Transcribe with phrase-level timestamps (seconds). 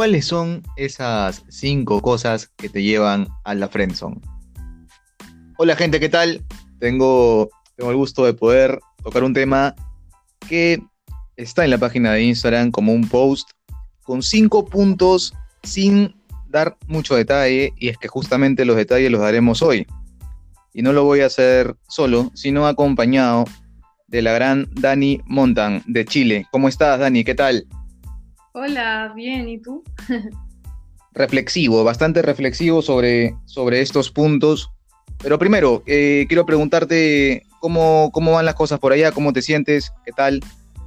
[0.00, 4.18] ¿cuáles son esas cinco cosas que te llevan a la friendzone?
[5.58, 6.42] Hola gente, ¿qué tal?
[6.78, 9.74] Tengo, tengo el gusto de poder tocar un tema
[10.48, 10.82] que
[11.36, 13.50] está en la página de Instagram como un post
[14.02, 15.34] con cinco puntos
[15.64, 16.14] sin
[16.48, 19.86] dar mucho detalle y es que justamente los detalles los daremos hoy.
[20.72, 23.44] Y no lo voy a hacer solo, sino acompañado
[24.08, 26.46] de la gran Dani Montan de Chile.
[26.50, 27.22] ¿Cómo estás, Dani?
[27.22, 27.66] ¿Qué tal?
[28.52, 29.84] Hola, bien, ¿y tú?
[31.12, 34.70] reflexivo, bastante reflexivo sobre, sobre estos puntos.
[35.22, 39.92] Pero primero, eh, quiero preguntarte cómo, cómo van las cosas por allá, cómo te sientes,
[40.04, 40.40] qué tal.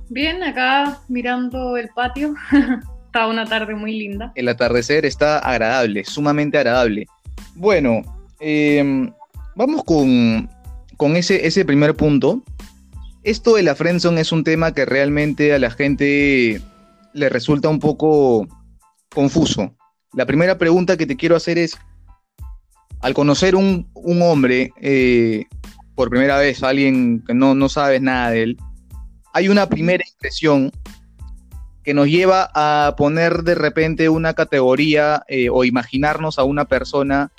[0.09, 2.33] Bien, acá mirando el patio.
[3.05, 4.31] está una tarde muy linda.
[4.35, 7.05] El atardecer está agradable, sumamente agradable.
[7.55, 8.01] Bueno,
[8.39, 9.13] em,
[9.55, 10.49] vamos con,
[10.97, 12.43] con ese, ese primer punto.
[13.23, 16.61] Esto de la friendzone es un tema que realmente a la gente
[17.13, 18.47] le resulta un poco
[19.13, 19.75] confuso.
[20.13, 21.77] La primera pregunta que te quiero hacer es,
[23.01, 25.45] al conocer un, un hombre eh,
[25.95, 28.57] por primera vez, alguien que no, no sabes nada de él,
[29.33, 30.71] hay una primera impresión
[31.83, 37.31] que nos lleva a poner de repente una categoría eh, o imaginarnos a una persona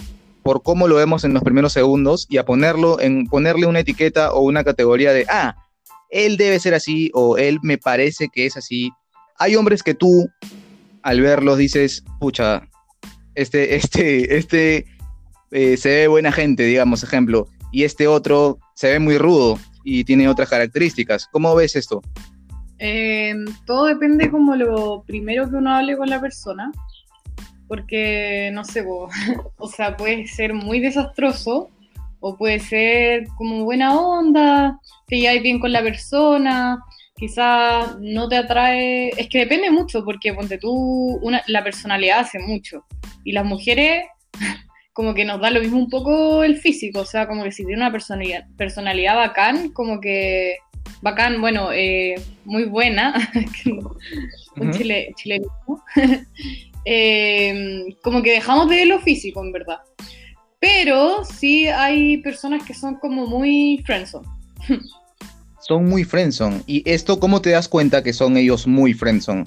[0.42, 4.34] por cómo lo vemos en los primeros segundos y a ponerlo en ponerle una etiqueta
[4.34, 5.56] o una categoría de ah,
[6.10, 8.92] él debe ser así o él me parece que es así
[9.38, 10.28] hay hombres que tú,
[11.02, 12.68] al verlos, dices, pucha,
[13.34, 14.86] este, este, este
[15.50, 20.04] eh, se ve buena gente, digamos, ejemplo, y este otro se ve muy rudo y
[20.04, 21.28] tiene otras características.
[21.30, 22.02] ¿Cómo ves esto?
[22.78, 26.72] Em, todo depende como lo primero que uno hable con la persona,
[27.68, 28.84] porque no sé,
[29.56, 31.70] o sea, puede ser muy desastroso
[32.20, 36.82] o puede ser como buena onda, que ya bien con la persona,
[37.16, 42.38] quizás no te atrae, es que depende mucho, porque ponte tú, una, la personalidad hace
[42.38, 42.84] mucho,
[43.24, 44.04] y las mujeres
[44.92, 47.64] como que nos da lo mismo un poco el físico, o sea, como que si
[47.64, 50.56] tiene una personalidad, personalidad bacán, como que
[51.02, 53.14] bacán, bueno, eh, muy buena,
[54.56, 55.12] un chile,
[56.84, 59.78] eh, como que dejamos de ver lo físico, en verdad.
[60.60, 64.26] Pero sí hay personas que son como muy friendzone.
[65.66, 66.62] Son muy friendzone.
[66.66, 69.46] ¿Y esto cómo te das cuenta que son ellos muy friendzone?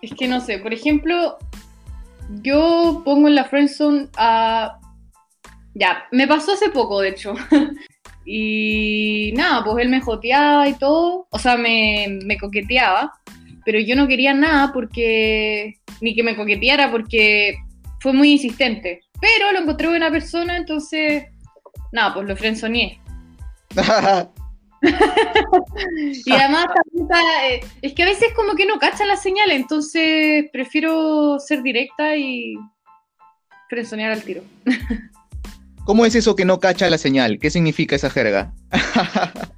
[0.00, 1.38] Es que no sé, por ejemplo,
[2.42, 4.78] yo pongo en la friendzone a...
[5.74, 7.34] Ya, me pasó hace poco, de hecho.
[8.24, 13.12] y nada, pues él me joteaba y todo, o sea, me, me coqueteaba,
[13.64, 15.74] pero yo no quería nada porque...
[16.00, 17.56] ni que me coqueteara porque
[18.00, 19.00] fue muy insistente.
[19.20, 21.24] Pero lo encontré buena persona, entonces,
[21.92, 22.98] nada, pues lo friendzoneé.
[26.26, 26.66] y además
[27.48, 32.16] eh, es que a veces como que no cachan la señal, entonces prefiero ser directa
[32.16, 32.56] y
[33.68, 34.42] frenzonear al tiro.
[35.84, 37.38] ¿Cómo es eso que no cacha la señal?
[37.38, 38.54] ¿Qué significa esa jerga?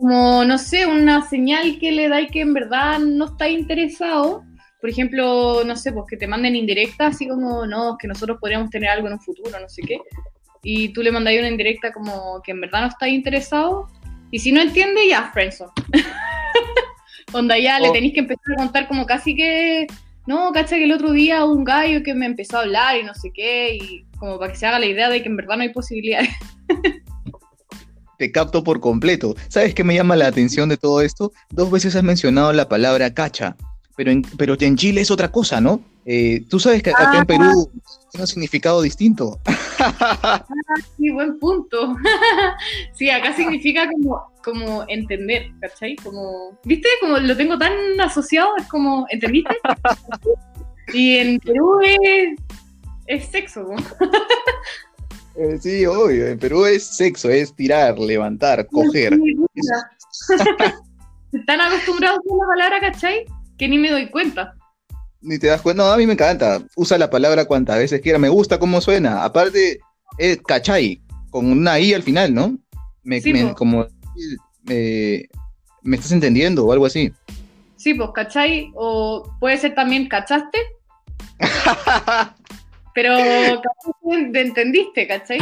[0.00, 4.42] como, no sé, una señal que le da y que en verdad no está interesado.
[4.80, 8.70] Por ejemplo, no sé, pues que te manden indirecta, así como, no, que nosotros podríamos
[8.70, 10.00] tener algo en un futuro, no sé qué.
[10.62, 13.88] Y tú le mandas una indirecta como que en verdad no está interesado
[14.30, 15.72] y si no entiende, ya, friendzone.
[17.32, 17.92] Onda ya le oh.
[17.92, 19.86] tenéis que empezar a contar como casi que,
[20.26, 23.14] no, cacha que el otro día un gallo que me empezó a hablar y no
[23.14, 25.62] sé qué, y como para que se haga la idea de que en verdad no
[25.62, 26.30] hay posibilidades.
[28.18, 29.34] Te capto por completo.
[29.48, 31.32] ¿Sabes qué me llama la atención de todo esto?
[31.48, 33.56] Dos veces has mencionado la palabra cacha,
[33.96, 35.80] pero en, pero en Chile es otra cosa, ¿no?
[36.06, 37.70] Eh, Tú sabes que acá en Perú
[38.10, 39.38] tiene un significado distinto.
[39.78, 40.44] Ah,
[40.96, 41.96] sí, buen punto.
[42.94, 45.96] sí, acá significa como, como entender, ¿cachai?
[45.96, 46.88] Como, ¿viste?
[47.00, 49.56] Como lo tengo tan asociado, es como, ¿entendiste?
[50.92, 52.38] y en Perú es,
[53.06, 53.66] es sexo.
[55.36, 59.16] Eh, sí, obvio, en Perú es sexo, es tirar, levantar, coger.
[61.32, 63.24] Están acostumbrados a la palabra, ¿cachai?
[63.60, 64.56] Que ni me doy cuenta
[65.20, 65.82] ni te das cuenta.
[65.82, 66.62] No, a mí me encanta.
[66.76, 68.18] Usa la palabra cuantas veces quiera.
[68.18, 69.24] Me gusta cómo suena.
[69.24, 69.80] Aparte,
[70.18, 72.58] es cachai, con una I al final, ¿no?
[73.02, 73.20] Me,
[73.54, 73.86] como
[74.64, 75.28] me,
[75.92, 77.12] estás entendiendo o algo así.
[77.76, 80.58] Sí, pues cachai, o puede ser también cachaste.
[82.94, 83.16] Pero
[84.32, 85.38] te entendiste, ¿cachai?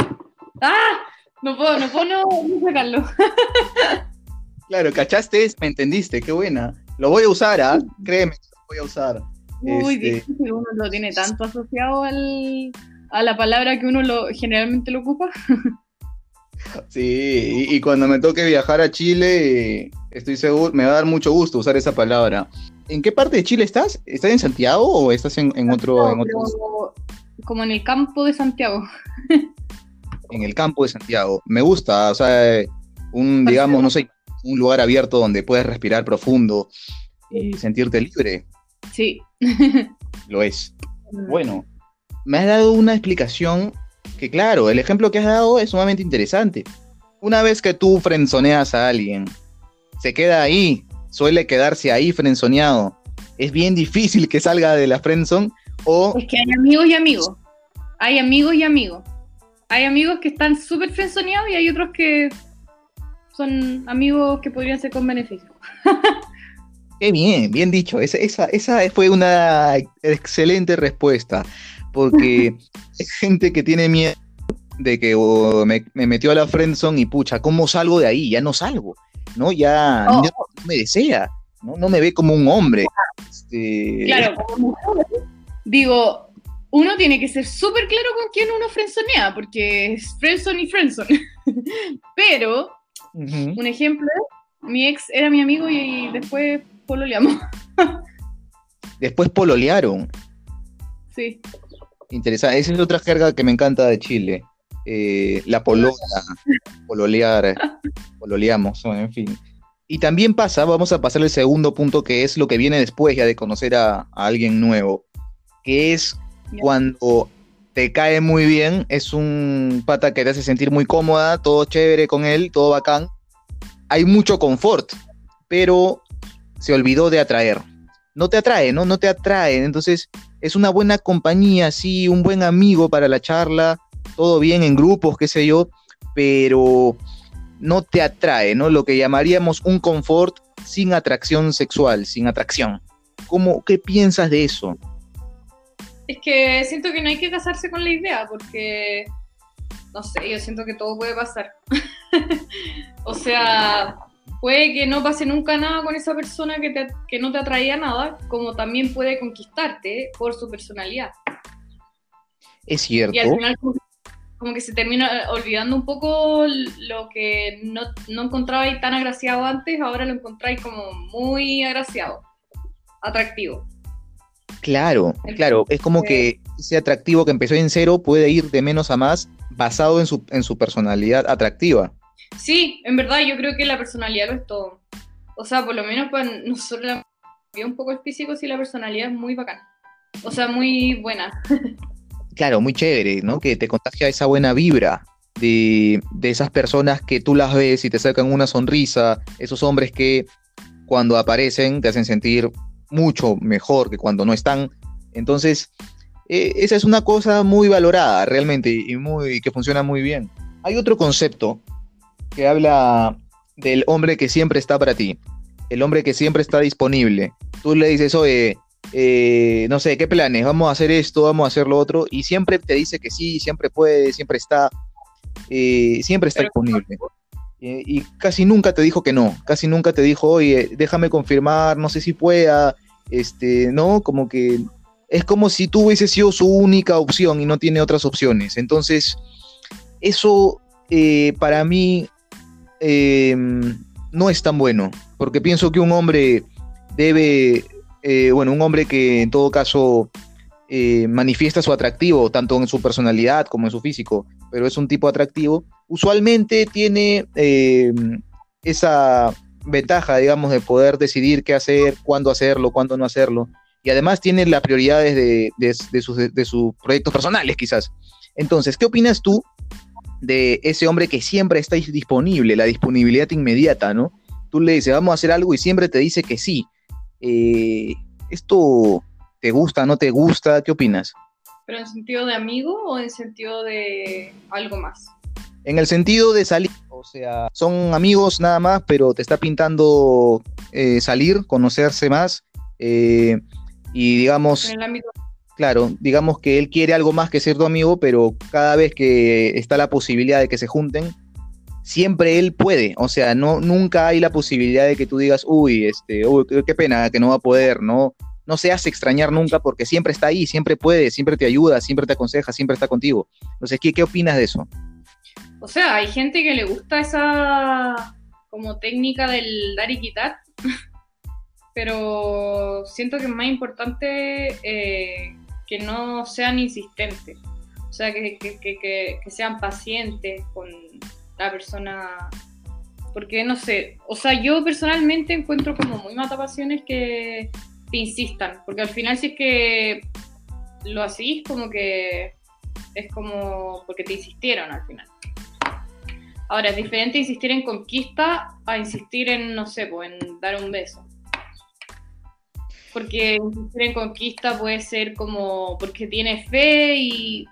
[0.61, 0.99] ¡Ah!
[1.41, 2.23] No puedo, no puedo no,
[2.65, 3.03] sacarlo.
[4.69, 6.73] claro, cachaste me entendiste, qué buena.
[6.99, 7.79] Lo voy a usar, ¿ah?
[8.03, 9.23] Créeme, lo voy a usar.
[9.61, 10.33] Uy, este...
[10.51, 12.71] uno lo tiene tanto asociado al,
[13.09, 15.29] a la palabra que uno lo, generalmente lo ocupa.
[16.89, 21.31] Sí, y, cuando me toque viajar a Chile, estoy seguro, me va a dar mucho
[21.31, 22.49] gusto usar esa palabra.
[22.89, 24.01] ¿En qué parte de Chile estás?
[24.05, 26.93] ¿Estás en Santiago o estás en, otro, en otro...
[27.45, 28.83] Como en el campo de Santiago.
[30.31, 31.41] en el campo de Santiago.
[31.45, 32.61] Me gusta, o sea,
[33.13, 34.09] un, digamos, no sé,
[34.43, 36.69] un lugar abierto donde puedes respirar profundo
[37.31, 38.45] y sentirte libre.
[38.93, 39.19] Sí.
[40.27, 40.73] Lo es.
[41.11, 41.65] Bueno,
[42.23, 43.73] me has dado una explicación
[44.19, 46.63] que, claro, el ejemplo que has dado es sumamente interesante.
[47.19, 49.25] Una vez que tú frenzoneas a alguien,
[50.03, 52.95] se queda ahí, suele quedarse ahí frenzoneado.
[53.39, 55.49] Es bien difícil que salga de la frenzone
[55.83, 56.13] o...
[56.15, 57.31] Es que hay amigos y amigos.
[57.97, 59.03] Hay amigos y amigos.
[59.69, 62.29] Hay amigos que están súper frenzoneados y hay otros que
[63.39, 65.47] son amigos que podrían ser con beneficio.
[66.99, 68.01] Qué bien, bien dicho.
[68.01, 71.45] Esa, esa, fue una excelente respuesta.
[71.93, 72.53] Porque
[72.99, 74.13] hay gente que tiene miedo
[74.77, 78.29] de que oh, me, metió a la friendzone y pucha, ¿cómo salgo de ahí?
[78.29, 78.95] Ya no salgo,
[79.37, 79.53] ¿no?
[79.53, 80.21] Ya, oh.
[80.21, 80.31] no,
[80.65, 81.29] me desea,
[81.63, 81.77] ¿no?
[81.77, 82.85] No me ve como un hombre.
[83.29, 84.03] Este...
[84.05, 84.35] Claro,
[85.63, 86.29] digo,
[86.71, 91.21] uno tiene que ser súper claro con quién uno frenzonea, porque es friendzone y friendzone.
[92.17, 92.78] Pero,
[93.13, 94.07] un ejemplo,
[94.61, 97.35] mi ex era mi amigo y después pololeamos.
[98.99, 100.09] Después pololearon.
[101.15, 101.39] Sí.
[102.09, 102.59] Interesante.
[102.59, 104.43] Esa es otra jerga que me encanta de Chile.
[104.85, 105.93] Eh, la polola,
[106.87, 107.55] pololear,
[108.17, 109.37] pololeamos, en fin.
[109.87, 113.15] Y también pasa, vamos a pasar al segundo punto, que es lo que viene después
[113.15, 115.05] ya de conocer a, alguien nuevo,
[115.63, 116.17] que es
[116.59, 117.29] cuando
[117.79, 122.07] te cae muy bien, es un pata que te hace sentir muy cómoda, todo chévere
[122.07, 123.07] con él, todo bacán.
[123.87, 124.91] Hay mucho confort,
[125.47, 126.03] pero
[126.59, 127.61] se olvidó de atraer.
[128.15, 128.83] No te atrae, ¿no?
[128.83, 129.63] No te atrae.
[129.63, 130.09] Entonces,
[130.41, 133.79] es una buena compañía, sí, un buen amigo para la charla,
[134.17, 135.69] todo bien en grupos, qué sé yo,
[136.13, 136.97] pero
[137.61, 138.69] no te atrae, ¿no?
[138.69, 140.35] Lo que llamaríamos un confort
[140.65, 142.81] sin atracción sexual, sin atracción.
[143.27, 144.77] ¿Cómo, ¿Qué piensas de eso?
[146.09, 149.05] Es que siento que no hay que casarse con la idea, porque,
[149.93, 151.51] no sé, yo siento que todo puede pasar.
[153.03, 153.95] o sea,
[154.41, 158.17] puede que no pase nunca nada con esa persona que, que no te atraía nada,
[158.27, 161.11] como también puede conquistarte por su personalidad.
[162.65, 163.15] Es cierto.
[163.15, 168.81] Y al final como, que se termina olvidando un poco lo que no, no encontrabais
[168.81, 172.23] tan agraciado antes, ahora lo encontráis como muy agraciado,
[173.03, 173.67] atractivo.
[174.61, 178.91] Claro, claro, es como que ese atractivo que empezó en cero puede ir de menos
[178.91, 181.93] a más basado en su, en su personalidad atractiva.
[182.37, 184.81] Sí, en verdad yo creo que la personalidad lo es todo.
[185.37, 187.05] O sea, por lo menos para nosotros la
[187.65, 189.67] un poco el físico sí la personalidad es muy bacana.
[190.23, 191.31] O sea, muy buena.
[192.35, 193.39] claro, muy chévere, ¿no?
[193.39, 195.03] Que te contagia esa buena vibra
[195.39, 199.91] de, de, esas personas que tú las ves y te sacan una sonrisa, esos hombres
[199.91, 200.25] que
[200.85, 202.49] cuando aparecen te hacen sentir
[202.89, 204.71] mucho mejor que cuando no están.
[205.13, 205.71] Entonces,
[206.27, 210.29] eh, esa es una cosa muy valorada realmente y muy, que funciona muy bien.
[210.63, 211.59] Hay otro concepto
[212.35, 213.17] que habla
[213.55, 215.19] del hombre que siempre está para ti,
[215.69, 217.33] el hombre que siempre está disponible.
[217.63, 218.57] Tú le dices, oye,
[218.93, 220.45] eh, no sé, ¿qué planes?
[220.45, 223.39] Vamos a hacer esto, vamos a hacer lo otro, y siempre te dice que sí,
[223.39, 224.69] siempre puede, siempre está,
[225.49, 226.85] eh, siempre está disponible.
[227.61, 231.77] Eh, y casi nunca te dijo que no, casi nunca te dijo, oye, déjame confirmar,
[231.77, 232.75] no sé si pueda,
[233.09, 234.01] este, ¿no?
[234.01, 234.59] Como que
[235.09, 238.57] es como si tú hubieses sido su única opción y no tiene otras opciones.
[238.57, 239.17] Entonces,
[240.01, 240.61] eso
[241.39, 242.09] para mí
[242.79, 243.77] Em,
[244.11, 246.43] no es tan bueno, porque pienso que un hombre
[246.95, 247.65] debe,
[248.01, 250.09] eh, bueno, un hombre que en todo caso
[250.69, 254.87] eh, manifiesta su atractivo, tanto en su personalidad como en su físico, pero es un
[254.87, 258.21] tipo atractivo, usualmente tiene em,
[258.63, 259.33] esa
[259.65, 263.49] ventaja, digamos, de poder decidir qué hacer, cuándo hacerlo, cuándo no hacerlo,
[263.83, 267.91] y además tiene las prioridades de, de, sus, de sus proyectos personales, quizás.
[268.35, 269.43] Entonces, ¿qué opinas tú
[270.21, 274.11] de ese hombre que siempre está disponible, la disponibilidad inmediata, ¿no?
[274.49, 276.65] Tú le dices, vamos a hacer algo y siempre te dice que sí.
[277.21, 277.93] Eh,
[278.29, 279.03] ¿Esto
[279.39, 280.61] te gusta, no te gusta?
[280.61, 281.13] ¿Qué opinas?
[281.65, 285.05] ¿Pero en sentido de amigo o en sentido de algo más?
[285.63, 290.41] En el sentido de salir, o sea, son amigos nada más, pero te está pintando
[290.71, 292.43] eh, salir, conocerse más,
[292.79, 293.39] eh,
[293.93, 294.69] y digamos...
[294.69, 295.09] En el ámbito
[295.59, 299.49] claro, digamos que él quiere algo más que ser tu amigo, pero cada vez que
[299.59, 301.13] está la posibilidad de que se junten,
[301.83, 302.93] siempre él puede.
[302.95, 306.75] O sea, no, nunca hay la posibilidad de que tú digas, uy, este, uy, qué
[306.75, 310.27] pena que no va a poder, no, no se hace extrañar nunca porque siempre está
[310.27, 313.27] ahí, siempre puede, siempre te ayuda, siempre te aconseja, siempre está contigo.
[313.55, 314.65] Entonces, ¿qué, qué opinas de eso?
[315.59, 318.15] O sea, hay gente que le gusta esa
[318.49, 320.37] como técnica del dar y quitar,
[321.73, 325.35] pero siento que es más importante eh,
[325.67, 327.37] que no sean insistentes.
[327.89, 330.69] O sea, que, que, que, que, sean pacientes con
[331.37, 332.29] la persona.
[333.13, 337.49] Porque no sé, o sea, yo personalmente encuentro como muy matapasiones que
[337.91, 338.61] te insistan.
[338.65, 340.01] Porque al final, si es que
[340.85, 342.35] lo hacís, como que
[342.95, 345.07] es como porque te insistieron al final.
[346.49, 350.71] Ahora, es diferente insistir en conquista a insistir en, no sé, pues, en dar un
[350.71, 351.05] beso.
[352.91, 357.45] Porque insistir en conquista puede ser como porque tiene fe y,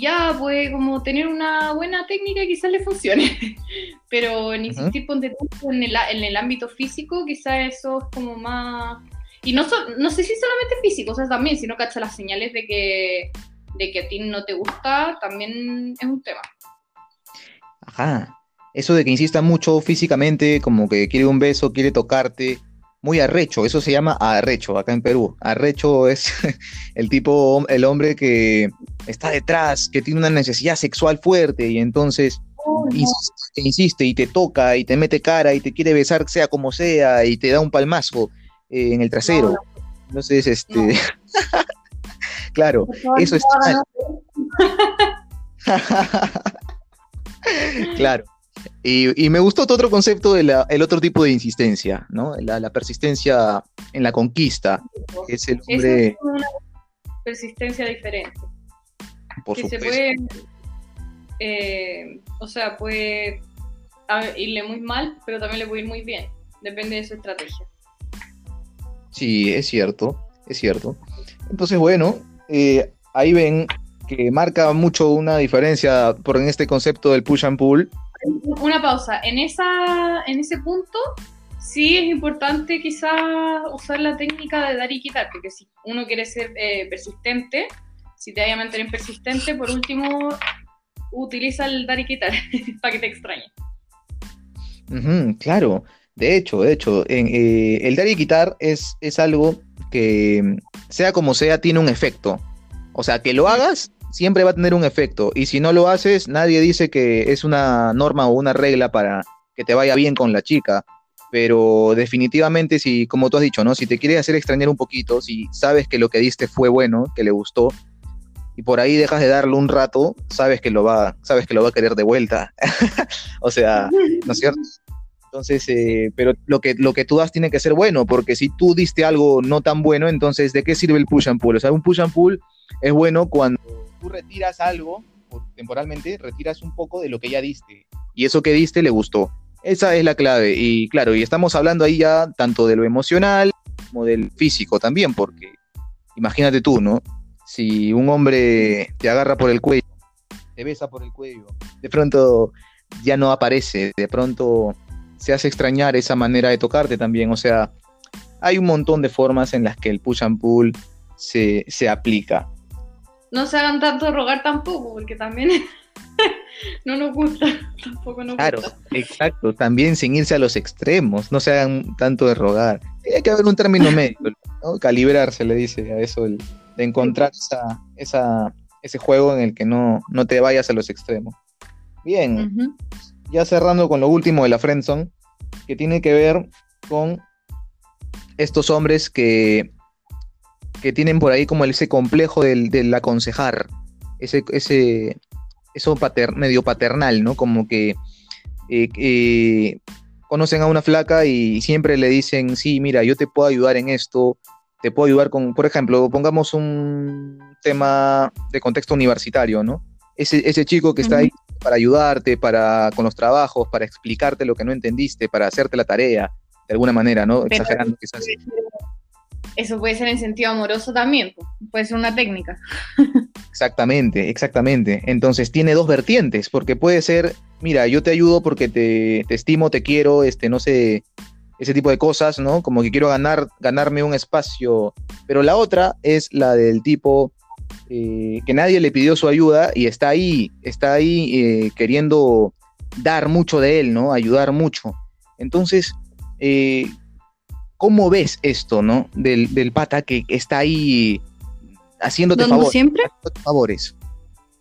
[0.00, 3.56] ya puede como tener una buena técnica y quizás le funcione.
[4.08, 9.02] Pero en insistir en el, en el ámbito físico, quizás eso es como más...
[9.42, 9.66] Y no,
[9.96, 13.30] no sé si solamente físico, o sea, también, si no cacha las señales de que,
[13.78, 16.42] de que a ti no te gusta, también es un tema.
[17.88, 18.34] Ajá.
[18.74, 22.58] Eso de que insista mucho físicamente, como que quiere un beso, quiere tocarte,
[23.00, 25.36] muy arrecho, eso se llama arrecho acá en Perú.
[25.40, 26.32] Arrecho es
[26.94, 28.70] el tipo, el hombre que
[29.06, 32.40] está detrás, que tiene una necesidad sexual fuerte y entonces
[33.54, 37.24] insiste, y te toca y te mete cara y te quiere besar sea como sea
[37.24, 38.30] y te da un palmazo
[38.68, 39.54] eh, en el trasero.
[40.08, 40.98] Entonces, este...
[42.52, 42.86] claro,
[43.18, 43.42] eso es...
[47.96, 48.24] claro.
[48.82, 52.34] Y, me gustó otro concepto del el otro tipo de insistencia, ¿no?
[52.40, 54.82] La, persistencia en la conquista.
[55.28, 56.06] es el hombre...
[56.08, 56.46] Es una
[57.24, 58.40] persistencia diferente.
[59.44, 60.16] Por que se puede,
[61.38, 63.40] eh, o sea, puede
[64.36, 66.26] irle muy mal, pero también le puede ir muy bien.
[66.62, 67.66] Depende de su estrategia.
[69.10, 70.96] Sí, es cierto, es cierto.
[71.50, 72.18] Entonces, bueno,
[72.48, 73.66] eh, ahí ven
[74.08, 77.88] que marca mucho una diferencia por en este concepto del push and pull
[78.22, 79.20] una pausa.
[79.22, 80.98] En, esa, en ese punto,
[81.60, 83.12] sí es importante quizás
[83.72, 87.68] usar la técnica de dar y quitar, porque si uno quiere ser eh, persistente,
[88.16, 90.30] si te vaya a mantener persistente, por último,
[91.12, 92.32] utiliza el dar y quitar
[92.82, 93.44] para que te extrañe.
[95.38, 95.84] claro,
[96.16, 99.60] de hecho, de hecho, eh, el dar y quitar es, es algo
[99.92, 100.56] que,
[100.88, 102.40] sea como sea, tiene un efecto.
[102.92, 105.32] O sea, que lo hagas siempre va a tener un efecto.
[105.34, 109.22] Y si no lo haces, nadie dice que es una norma o una regla para
[109.54, 110.84] que te vaya bien con la chica.
[111.30, 113.74] Pero definitivamente, si, como tú has dicho, ¿no?
[113.74, 117.04] Si te quieres hacer extrañar un poquito, si sabes que lo que diste fue bueno,
[117.14, 117.68] que le gustó,
[118.56, 121.62] y por ahí dejas de darle un rato, sabes que lo va, sabes que lo
[121.62, 122.52] va a querer de vuelta.
[123.40, 123.88] o sea,
[124.26, 124.60] ¿no es cierto?
[125.26, 128.48] Entonces, eh, pero lo que, lo que tú das tiene que ser bueno, porque si
[128.48, 131.56] tú diste algo no tan bueno, entonces, ¿de qué sirve el push and pull?
[131.56, 132.40] O sea, un push and pull
[132.80, 133.60] es bueno cuando
[134.00, 135.04] tú retiras algo,
[135.54, 137.86] temporalmente, retiras un poco de lo que ya diste.
[138.14, 139.30] Y eso que diste le gustó.
[139.62, 140.54] Esa es la clave.
[140.56, 143.50] Y claro, y estamos hablando ahí ya tanto de lo emocional
[143.88, 145.52] como del físico también, porque
[146.16, 147.02] imagínate tú, ¿no?
[147.46, 149.86] Si un hombre te agarra por el cuello,
[150.54, 151.46] te besa por el cuello,
[151.80, 152.52] de pronto
[153.02, 154.74] ya no aparece, de pronto
[155.16, 157.32] se hace extrañar esa manera de tocarte también.
[157.32, 157.72] O sea,
[158.40, 160.72] hay un montón de formas en las que el push and pull
[161.16, 162.48] se, se aplica
[163.30, 165.50] no se hagan tanto rogar tampoco, porque también
[166.84, 167.46] no nos gusta,
[167.84, 172.34] tampoco nos claro, exacto, también sin irse a los extremos, no se hagan tanto de
[172.34, 172.80] rogar.
[173.02, 174.18] Tiene que haber un término medio,
[174.62, 174.78] ¿no?
[174.78, 180.00] calibrarse, le dice a eso, de encontrar esa, esa, ese juego en el que no,
[180.10, 181.34] no te vayas a los extremos.
[182.04, 182.76] Bien,
[183.30, 185.10] ya cerrando con lo último de la Friendzone,
[185.66, 186.48] que tiene que ver
[186.88, 187.20] con
[188.38, 189.72] estos hombres que
[190.82, 193.66] que tienen por ahí como ese complejo del, aconsejar,
[194.18, 195.16] ese, ese,
[195.74, 195.96] eso
[196.34, 197.34] medio paternal, ¿no?
[197.34, 197.94] Como que
[198.68, 199.80] eh,
[200.28, 203.88] conocen a una flaca y siempre le dicen, sí, mira, yo te puedo ayudar en
[203.88, 204.38] esto,
[204.82, 209.84] te puedo ayudar con, por ejemplo, pongamos un tema de contexto universitario, ¿no?
[210.16, 211.30] Ese, ese chico que está ahí
[211.60, 215.84] para ayudarte, para, con los trabajos, para explicarte lo que no entendiste, para hacerte la
[215.84, 216.30] tarea,
[216.68, 217.44] de alguna manera, ¿no?
[217.46, 218.24] Exagerando quizás
[219.56, 221.32] eso puede ser en sentido amoroso también,
[221.70, 222.58] puede ser una técnica.
[223.50, 225.02] Exactamente, exactamente.
[225.06, 229.82] Entonces tiene dos vertientes, porque puede ser, mira, yo te ayudo porque te, estimo, te
[229.82, 231.02] quiero, este, no sé,
[231.58, 232.62] ese tipo de cosas, ¿no?
[232.62, 234.94] Como que quiero ganar, ganarme un espacio.
[235.26, 237.32] Pero la otra es la del tipo
[237.90, 242.54] eh, que nadie le pidió su ayuda y está ahí, está ahí eh, queriendo
[242.98, 244.12] dar mucho de él, ¿no?
[244.12, 244.92] Ayudar mucho.
[245.38, 245.92] Entonces,
[246.38, 246.86] eh,
[247.78, 249.08] ¿Cómo ves esto, no?
[249.14, 251.20] Del, del pata que está ahí
[252.00, 252.70] haciéndote favores.
[252.70, 253.04] siempre?
[253.42, 253.96] favores.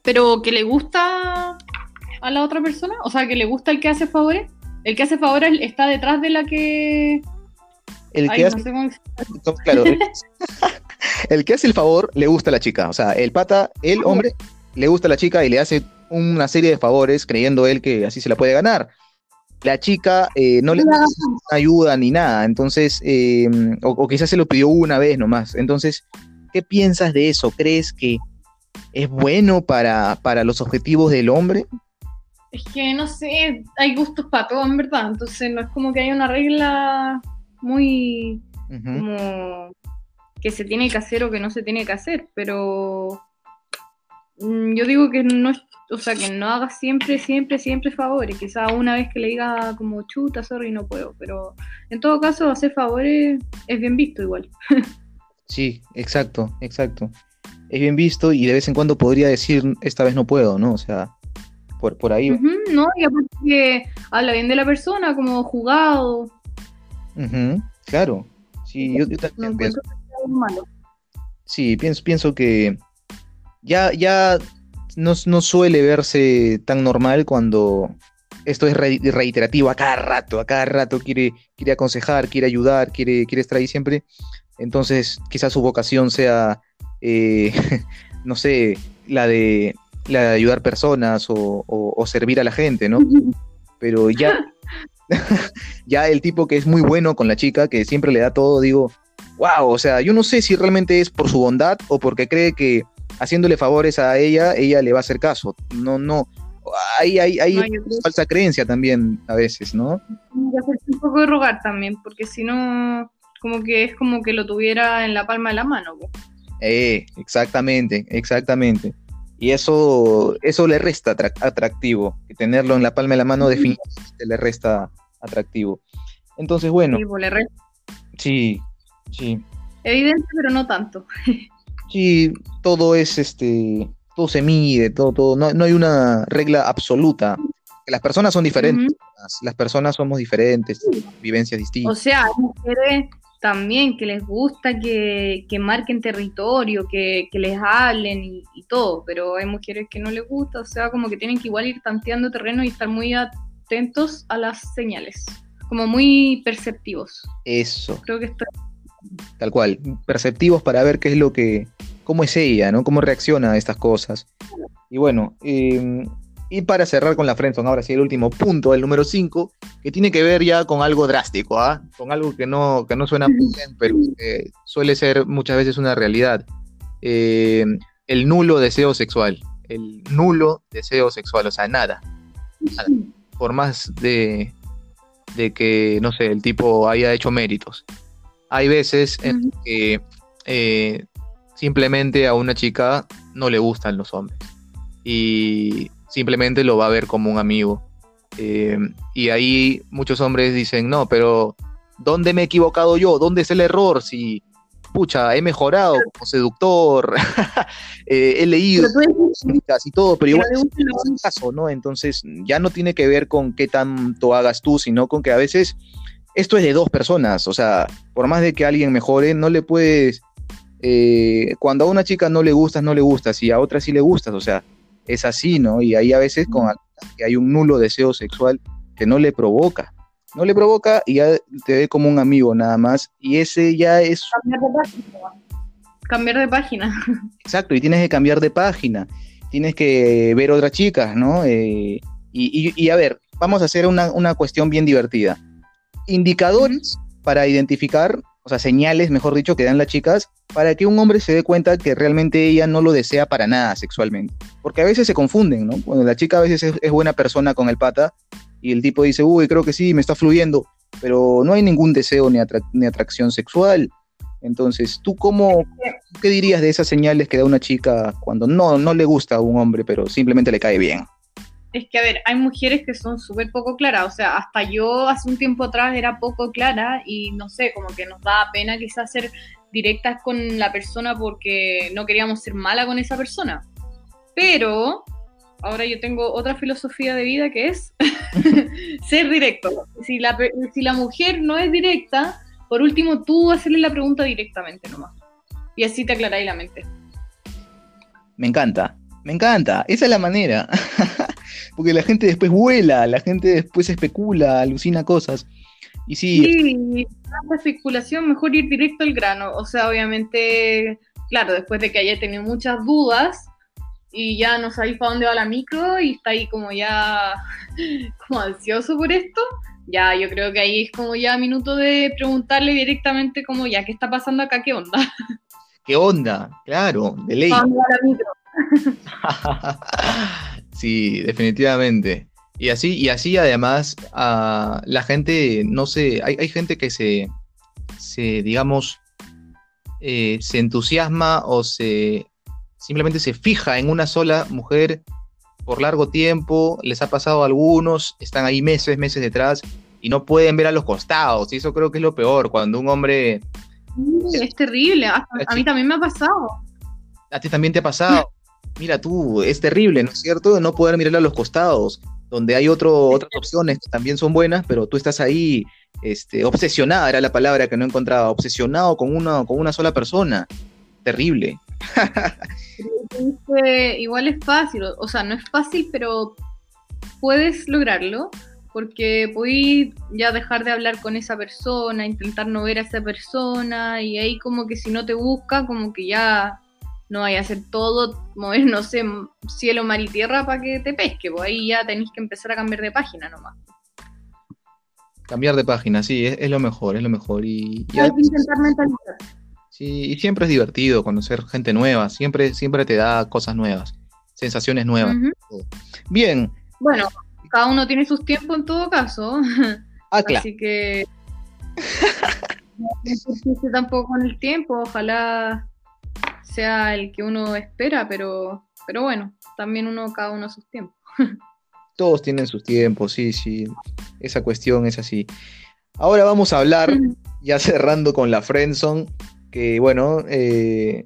[0.03, 1.57] Pero que le gusta
[2.21, 4.50] a la otra persona, o sea, que le gusta el que hace favores.
[4.83, 7.21] El que hace favores está detrás de la que
[8.13, 8.63] el que hace...
[9.63, 9.83] claro,
[11.29, 12.89] el que hace el favor le gusta a la chica.
[12.89, 14.33] O sea, el pata, el hombre,
[14.75, 18.05] le gusta a la chica y le hace una serie de favores creyendo él que
[18.05, 18.89] así se la puede ganar.
[19.67, 21.03] La chica eh, no le da
[21.51, 23.50] ayuda ni nada, entonces, eh,
[23.83, 25.55] o, quizás se lo pidió una vez nomás.
[25.55, 26.05] Entonces,
[26.53, 27.51] ¿qué piensas de eso?
[27.51, 28.15] ¿Crees que
[28.93, 31.65] es bueno para, para los objetivos del hombre?
[32.53, 35.07] Es que no sé, hay gustos para todo, en verdad.
[35.07, 37.21] Entonces, no es como que hay una regla
[37.62, 39.71] muy como
[40.41, 43.21] que se tiene que hacer o que no se tiene que hacer, pero
[44.39, 48.38] mm, yo digo que no es, o sea, que no haga siempre, siempre, siempre favores,
[48.38, 51.56] quizá una vez que le diga como chuta, sorry, no puedo, pero
[51.89, 54.50] en todo caso hacer favores es bien visto igual.
[55.48, 57.10] sí, exacto, exacto.
[57.70, 60.74] Es bien visto y de vez en cuando podría decir, esta vez no puedo, ¿no?
[60.74, 61.10] O sea,
[61.79, 62.32] por, por ahí.
[62.72, 66.29] no, y aparte que habla bien de la persona, como jugado.
[67.86, 68.27] claro,
[68.65, 69.82] sí, yo, también pienso.
[71.46, 72.77] Sí, pienso, pienso que
[73.62, 74.38] ya, ya
[74.98, 77.96] no, suele verse tan normal cuando
[78.46, 83.25] esto es reiterativo a cada rato, a cada rato quiere, quiere aconsejar, quiere ayudar, quiere,
[83.25, 84.04] quiere estar ahí siempre.
[84.58, 86.62] Entonces, quizás su vocación sea,
[87.01, 87.54] eh,
[88.25, 88.77] no sé,
[89.08, 89.75] la de,
[90.08, 93.00] la de ayudar personas o, o, servir a la gente, ¿no?
[93.80, 94.51] Pero ya,
[95.86, 98.62] ya el tipo que es muy bueno con la chica, que siempre le da todo,
[98.62, 98.92] digo,
[99.38, 102.54] wow, o sea, yo no sé si realmente es por su bondad o porque cree
[102.54, 102.82] que
[103.19, 105.55] haciéndole favores a ella, ella le va a hacer caso.
[105.75, 106.27] No, no.
[107.00, 107.57] Hay, hay, hay
[108.03, 110.01] falsa creencia también a veces, ¿no?
[110.33, 113.09] un poco de rogar también, porque si no,
[113.39, 115.93] como que es como que lo tuviera en la palma de la mano.
[116.59, 118.93] Eh, exactamente, exactamente.
[119.39, 122.17] Y eso, eso le resta atractivo.
[122.38, 124.89] Tenerlo en la palma de la mano definitivamente le resta
[125.21, 125.79] atractivo.
[126.38, 126.97] Entonces, bueno.
[126.97, 127.53] Sí, le resta.
[128.18, 128.61] sí,
[129.11, 129.42] Sí.
[129.83, 131.05] Evidente, pero no tanto.
[131.91, 137.37] sí, todo es este, todo se mide, todo, todo, no, hay una regla absoluta.
[137.85, 138.97] Las personas son diferentes,
[139.41, 140.85] las personas somos diferentes,
[141.21, 141.91] vivencias distintas.
[141.91, 148.43] O sea, hay mujeres también que les gusta que, marquen territorio, que, les hablen y,
[148.55, 151.47] y, todo, pero hay mujeres que no les gusta, o sea, como que tienen que
[151.47, 155.25] igual ir tanteando terreno y estar muy atentos a las señales,
[155.69, 157.21] como muy perceptivos.
[157.45, 158.01] Eso.
[158.01, 158.45] Creo que esto
[159.37, 161.67] tal cual, perceptivos para ver qué es lo que,
[162.07, 162.85] cómo es ella, ¿no?
[162.85, 164.27] Cómo reacciona a estas cosas.
[164.89, 166.07] Y bueno, em,
[166.50, 169.51] y para cerrar con la friendzone, ahora sí el último punto, el número 5,
[169.83, 171.81] que tiene que ver ya con algo drástico, ¿ah?
[171.98, 173.98] Con algo que no, que no suena muy bien, pero
[174.63, 176.46] suele ser muchas veces una realidad.
[177.01, 179.41] Em, el nulo deseo sexual.
[179.67, 182.00] El nulo deseo sexual, o sea, nada.
[183.37, 184.53] Por más de,
[185.35, 187.83] de que, no sé, el tipo haya hecho méritos.
[188.50, 190.00] Hay veces en que
[190.46, 191.05] eh,
[191.57, 194.37] simplemente a una chica no le gustan los hombres
[195.03, 197.81] y simplemente lo va a ver como un amigo.
[198.37, 198.77] Eh,
[199.13, 201.55] y ahí muchos hombres dicen, no, pero
[201.98, 203.17] ¿dónde me he equivocado yo?
[203.17, 204.03] ¿Dónde es el error?
[204.03, 204.43] Si,
[204.93, 207.15] pucha, he mejorado como seductor,
[208.05, 208.87] eh, he leído
[209.85, 211.70] y todo, pero igual es caso, ¿no?
[211.70, 215.37] Entonces ya no tiene que ver con qué tanto hagas tú, sino con que a
[215.37, 215.77] veces
[216.35, 219.61] esto es de dos personas, o sea, por más de que alguien mejore, no le
[219.61, 220.22] puedes,
[220.81, 223.92] eh, cuando a una chica no le gustas, no le gustas, y a otra sí
[223.92, 224.63] le gustas, o sea,
[225.05, 225.81] es así, ¿no?
[225.81, 226.68] Y ahí a veces con
[227.18, 228.59] que hay un nulo deseo sexual
[228.96, 229.94] que no le provoca,
[230.35, 234.01] no le provoca y ya te ve como un amigo nada más, y ese ya
[234.01, 234.24] es...
[234.42, 235.20] Cambiar de página.
[236.09, 237.03] Cambiar de página.
[237.46, 239.07] Exacto, y tienes que cambiar de página,
[239.51, 241.44] tienes que ver otras chicas, ¿no?
[241.46, 242.01] Eh,
[242.40, 245.40] y, a ver, vamos a hacer una, una cuestión bien divertida
[246.07, 250.98] indicadores para identificar, o sea, señales, mejor dicho, que dan las chicas para que un
[251.00, 254.33] hombre se dé cuenta que realmente ella no lo desea para nada sexualmente.
[254.62, 255.74] Porque a veces se confunden, ¿no?
[255.83, 258.14] Cuando la chica a veces es, buena persona con el pata
[258.62, 260.66] y el tipo dice, uy, creo que sí, me está fluyendo,
[261.01, 262.40] pero no hay ningún deseo ni,
[262.72, 263.90] ni atracción sexual.
[264.40, 265.66] Entonces, ¿tú cómo,
[266.22, 269.42] qué dirías de esas señales que da una chica cuando no, no le gusta a
[269.42, 271.01] un hombre, pero simplemente le cae bien?
[271.77, 275.07] Es que, a ver, hay mujeres que son súper poco claras, o sea, hasta yo
[275.07, 278.77] hace un tiempo atrás era poco clara y no sé, como que nos da pena
[278.77, 279.31] quizás ser
[279.72, 283.61] directas con la persona porque no queríamos ser mala con esa persona.
[284.35, 285.03] Pero
[285.61, 287.94] ahora yo tengo otra filosofía de vida que es
[289.09, 289.87] ser directo.
[290.03, 290.37] Si la,
[290.74, 295.11] si la mujer no es directa, por último tú hacerle la pregunta directamente nomás.
[295.75, 296.85] Y así te aclaráis la mente.
[298.35, 300.68] Me encanta, me encanta, esa es la manera.
[301.77, 305.48] porque la gente después vuela, la gente después especula, alucina cosas.
[306.07, 309.53] Y sí, Sí, tanta especulación, mejor ir directo al grano.
[309.53, 313.46] O sea, obviamente, claro, después de que haya tenido muchas dudas
[314.11, 317.33] y ya no sabéis para dónde va la micro y está ahí como ya
[318.27, 319.42] como ansioso por esto,
[319.85, 323.92] ya yo creo que ahí es como ya minuto de preguntarle directamente como ya, ¿qué
[323.92, 324.63] está pasando acá?
[324.63, 324.98] ¿Qué onda?
[325.87, 326.50] ¿qué onda?
[326.66, 327.50] Claro, de ley.
[327.50, 328.27] ¿Para dónde va la micro?
[330.77, 332.27] Sí, definitivamente.
[332.59, 337.27] Y así, y así además, ah, la gente, no sé, hay, hay gente que se,
[338.00, 339.00] se digamos,
[340.01, 342.25] eh, se entusiasma o se
[342.79, 345.01] simplemente se fija en una sola mujer
[345.66, 349.61] por largo tiempo, les ha pasado a algunos, están ahí meses, meses detrás
[350.00, 351.51] y no pueden ver a los costados.
[351.51, 353.42] Y eso creo que es lo peor, cuando un hombre,
[354.31, 356.48] Sí, es terrible, hasta- a mí también me ha pasado.
[357.31, 358.29] a ti también te ha pasado,
[358.79, 360.59] mira tú, es terrible, ¿no es cierto?
[360.59, 364.66] No poder mirar a los costados, donde hay otro, otras opciones que también son buenas,
[364.68, 365.63] pero tú estás ahí,
[366.01, 370.48] este, obsesionada, era la palabra que no encontraba, obsesionado con una, con una sola persona.
[371.03, 371.57] Terrible.
[373.18, 376.35] Dice, igual es fácil, o o sea, no es fácil, pero
[377.22, 378.29] puedes lograrlo,
[378.74, 384.01] porque puedes ya dejar de hablar con esa persona, intentar no ver a esa persona,
[384.01, 386.59] y ahí como que si no te busca, como que ya
[387.09, 389.03] no vaya a hacer todo, mover, no sé,
[389.48, 392.55] cielo, mar y tierra para que te pesque, pues ahí ya tenés que empezar a
[392.55, 393.55] cambiar de página nomás.
[395.24, 397.46] Cambiar de página, sí, es, es lo mejor, es lo mejor.
[397.46, 399.15] Y, y Hay que intentar mentalizar.
[399.70, 403.93] Sí, y siempre es divertido conocer gente nueva, siempre, siempre te da cosas nuevas,
[404.33, 405.15] sensaciones nuevas.
[405.15, 405.31] Ujú.
[406.09, 407.07] Bien, Bueno,
[407.50, 409.39] cada uno tiene sus tiempos en todo caso.
[410.11, 411.05] ah, claro, Así que
[412.77, 415.67] no tampoco con el tiempo, ojalá
[416.57, 420.98] sea el que uno espera, pero, pero bueno, también uno, cada uno a sus tiempos.
[421.96, 423.65] todos tienen sus tiempos, sí, sí,
[424.20, 425.27] esa cuestión es así.
[426.00, 426.91] Ahora vamos a hablar,
[427.43, 429.05] ya cerrando con la Friendzone,
[429.51, 431.05] que bueno, eh,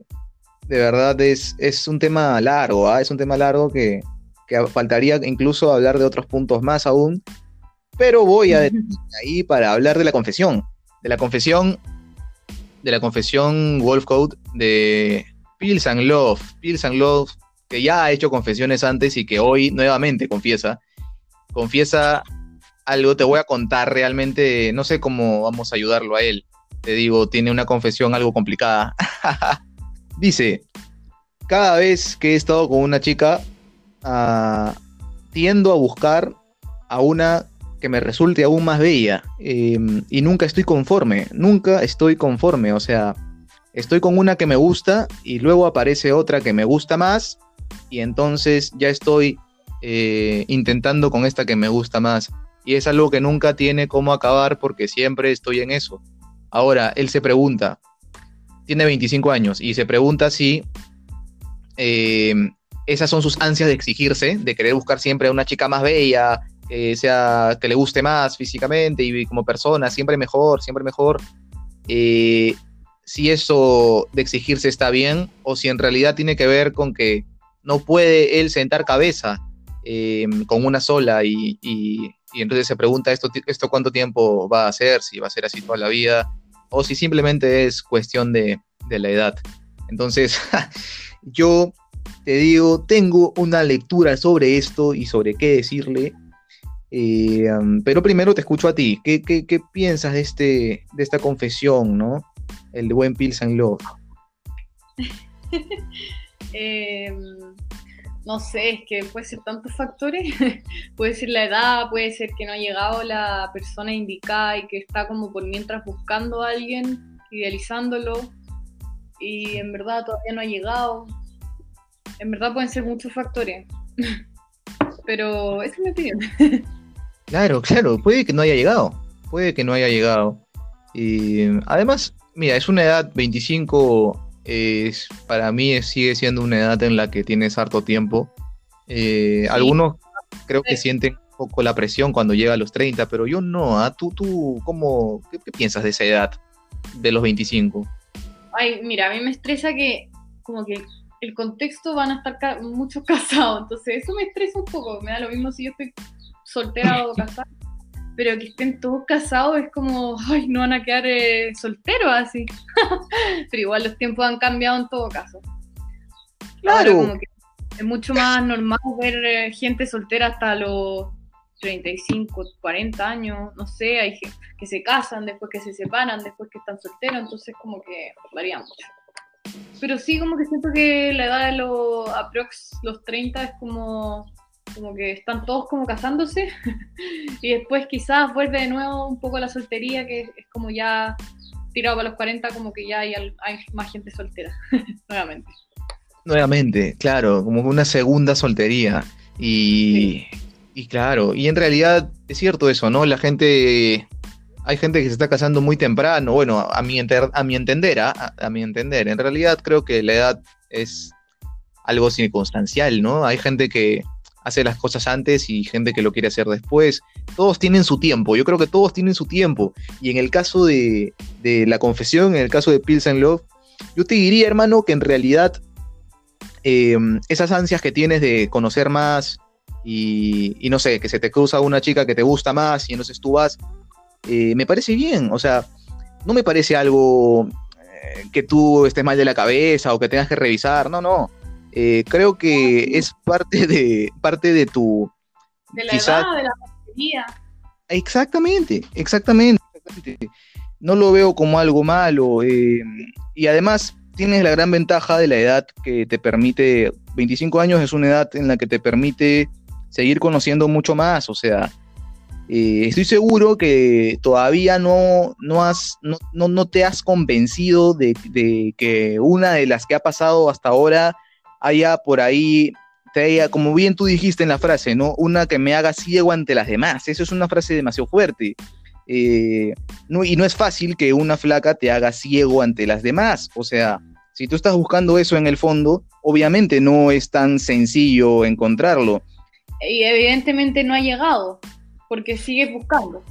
[0.69, 3.01] de verdad es, es un tema largo, ¿ah?
[3.01, 3.99] es un tema largo que,
[4.47, 7.21] que faltaría incluso hablar de otros puntos más aún,
[7.97, 10.63] pero voy a detenerme ahí para hablar de la confesión,
[11.03, 11.77] de la confesión,
[12.83, 15.25] de la confesión Wolf Code de
[15.62, 17.32] Pills and Love, Pills and Love,
[17.69, 20.80] que ya ha hecho confesiones antes y que hoy nuevamente confiesa,
[21.54, 22.24] confiesa
[22.84, 26.45] algo, te voy a contar realmente, no sé cómo vamos a ayudarlo a él,
[26.82, 28.95] te digo, tiene una confesión algo complicada.
[30.17, 30.63] Dice,
[31.47, 33.39] cada vez que he estado con una chica,
[34.04, 34.74] ah,
[35.32, 36.34] tiendo a buscar
[36.89, 37.45] a una
[37.80, 39.78] que me resulte aún más bella eh,
[40.10, 43.15] y nunca estoy conforme, nunca estoy conforme, o sea,
[43.73, 47.39] estoy con una que me gusta y luego aparece otra que me gusta más
[47.89, 49.38] y entonces ya estoy
[49.81, 52.31] eh, intentando con esta que me gusta más
[52.65, 56.01] y es algo que nunca tiene cómo acabar porque siempre estoy en eso.
[56.51, 57.79] Ahora, él se pregunta,
[58.65, 60.63] tiene 25 años y se pregunta si
[61.77, 62.36] eh,
[62.86, 66.41] esas son sus ansias de exigirse, de querer buscar siempre a una chica más bella,
[66.67, 71.21] que sea que le guste más físicamente y como persona, siempre mejor, siempre mejor.
[71.88, 72.55] Eh,
[73.12, 77.26] si eso de exigirse está bien o si en realidad tiene que ver con que
[77.62, 79.38] no puede él sentar cabeza
[79.84, 84.71] eh, con una sola y, y, entonces se pregunta esto, esto cuánto tiempo va a
[84.71, 86.32] ser, si va a ser así toda la vida
[86.69, 89.36] o si simplemente es cuestión de, de la edad.
[89.89, 90.39] Entonces,
[91.21, 91.74] yo
[92.24, 96.13] te digo, tengo una lectura sobre esto y sobre qué decirle.
[96.93, 99.02] Um, pero primero te escucho a ti.
[99.04, 102.21] ¿Qué, qué, qué piensas de, este, de esta confesión, no?
[102.73, 103.81] El buen Pills and Love.
[106.53, 107.13] eh,
[108.25, 110.34] no sé, es que puede ser tantos factores.
[110.95, 114.77] puede ser la edad, puede ser que no ha llegado la persona indicada y que
[114.77, 118.31] está como por mientras buscando a alguien, idealizándolo,
[119.19, 121.07] y en verdad todavía no ha llegado.
[122.19, 123.65] En verdad pueden ser muchos factores.
[125.05, 126.19] Pero esa es mi opinión.
[127.25, 128.93] Claro, claro, puede que no haya llegado.
[129.29, 130.38] Puede que no haya llegado.
[130.93, 136.81] Y además, mira, es una edad 25 es, para mí es, sigue siendo una edad
[136.83, 138.29] en la que tienes harto tiempo.
[138.87, 139.47] Eh, sí.
[139.47, 139.95] Algunos
[140.47, 143.85] creo que sienten un poco la presión cuando llega a los 30, pero yo no.
[143.85, 143.91] ¿eh?
[143.97, 146.31] ¿Tú, tú cómo, qué, qué, piensas de esa edad,
[146.95, 147.87] de los 25?
[148.53, 150.09] Ay, mira, a mí me estresa que
[150.43, 150.83] como que
[151.21, 155.01] el contexto van a estar ca muchos casados, entonces eso me estresa un poco.
[155.01, 155.93] Me da lo mismo si yo estoy
[156.43, 157.47] soltera o casada.
[158.21, 162.45] Pero que estén todos casados es como, ay, no van a quedar eh, solteros así.
[163.49, 165.41] pero igual los tiempos han cambiado en todo caso.
[166.62, 167.15] Claro.
[167.79, 171.07] es mucho más normal ver eh, gente soltera hasta los
[171.62, 176.47] 35, 40 años, no sé, hay gente que se casan, después que se separan, después
[176.51, 178.88] que están solteros, entonces como que varía mucho.
[179.79, 184.31] Pero sí, como que siento que la edad de los aprox los 30 es como,
[184.73, 186.49] como que están todos como casándose
[187.41, 191.15] y después quizás vuelve de nuevo un poco la soltería, que es como ya
[191.73, 194.53] tirado para los 40, como que ya hay, hay más gente soltera,
[195.10, 195.51] nuevamente.
[196.25, 199.03] Nuevamente, claro, como una segunda soltería.
[199.39, 200.27] Y,
[200.75, 203.05] y claro, y en realidad es cierto eso, ¿no?
[203.05, 204.07] La gente,
[204.65, 208.34] hay gente que se está casando muy temprano, bueno, a mi, a mi entender, ¿ah?
[208.38, 211.12] a, mi entender, en realidad creo que la edad es
[211.86, 213.25] algo circunstancial, ¿no?
[213.25, 214.03] Hay gente que
[214.43, 217.01] hace las cosas antes y gente que lo quiere hacer después.
[217.36, 219.73] Todos tienen su tiempo, yo creo que todos tienen su tiempo.
[220.01, 223.41] Y en el caso de, la confesión, en el caso de Pills and Love,
[223.95, 225.62] yo te diría, hermano, que en realidad
[226.63, 229.38] em, esas ansias que tienes de conocer más
[229.84, 233.19] y, no sé, que se te cruza una chica que te gusta más y entonces
[233.19, 233.58] tú vas,
[234.27, 235.65] eh, me parece bien, o sea,
[236.25, 240.27] no me parece algo eh, que tú estés mal de la cabeza o que tengas
[240.27, 241.32] que revisar, no, no.
[241.71, 245.12] Eh, creo que es parte de, parte de tu...
[245.73, 247.25] De la edad, de la batería.
[247.88, 249.60] Exactamente, exactamente,
[250.79, 252.43] No lo veo como algo malo.
[252.43, 252.81] Eh,
[253.36, 257.93] y además tienes la gran ventaja de la edad que te permite, 25 años es
[257.93, 259.49] una edad en la que te permite
[259.89, 261.29] seguir conociendo mucho más.
[261.29, 261.71] O sea,
[262.49, 268.73] eh, estoy seguro que todavía no, no, has, no, no, te has convencido de, de,
[268.77, 271.15] que una de las que ha pasado hasta ahora
[271.62, 272.74] haya por ahí,
[273.13, 275.15] te haya, como bien tú dijiste en la frase, ¿no?
[275.17, 277.08] Una que me haga ciego ante las demás.
[277.08, 278.56] Eso es una frase demasiado fuerte.
[279.08, 279.74] Eh,
[280.10, 283.50] no, y no es fácil que una flaca te haga ciego ante las demás.
[283.56, 284.00] O sea,
[284.34, 289.21] si tú estás buscando eso en el fondo, obviamente no es tan sencillo encontrarlo.
[289.88, 291.60] Y evidentemente no ha llegado,
[292.08, 293.24] porque sigues buscando.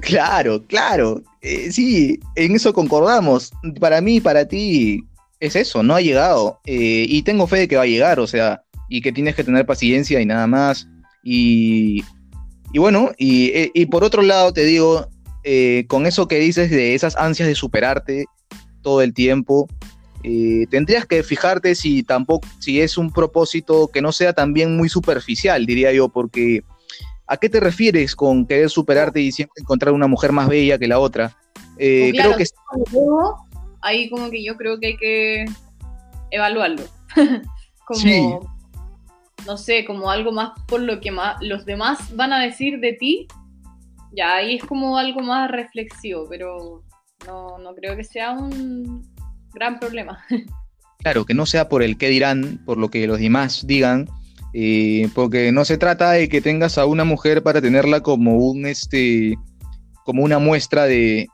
[0.00, 1.22] Claro, claro.
[1.42, 3.52] Eh, sí, en eso concordamos.
[3.78, 5.04] Para mí, para ti,
[5.42, 6.60] es eso, no ha llegado.
[6.64, 9.42] Eh, y tengo fe de que va a llegar, o sea, y que tienes que
[9.42, 10.86] tener paciencia y nada más.
[11.24, 12.04] Y,
[12.72, 15.08] bueno, eh, y, por otro lado te digo,
[15.42, 18.26] eh, con eso que dices de esas ansias de superarte
[18.82, 19.68] todo el tiempo,
[20.70, 25.66] tendrías que fijarte si tampoco, si es un propósito que no sea también muy superficial,
[25.66, 26.62] diría yo, porque
[27.26, 30.86] ¿a qué te refieres con querer superarte y siempre encontrar una mujer más bella que
[30.86, 31.36] la otra?
[31.76, 32.44] Pues creo que
[33.82, 35.44] ahí como que yo creo que hay que
[36.30, 36.82] evaluarlo.
[37.86, 38.56] como,
[39.46, 42.94] no sé, como algo más por lo que más, los demás van a decir de
[42.94, 43.26] ti.
[44.14, 46.82] Ya, ahí es como algo más reflexivo, pero
[47.26, 49.06] no, no creo que sea un
[49.52, 50.24] gran problema.
[50.98, 54.08] Claro, que no sea por el qué dirán, por lo que los demás digan,
[54.54, 58.66] eh, porque no se trata de que tengas a una mujer para tenerla como un
[58.66, 59.36] este
[60.04, 61.26] como una muestra de,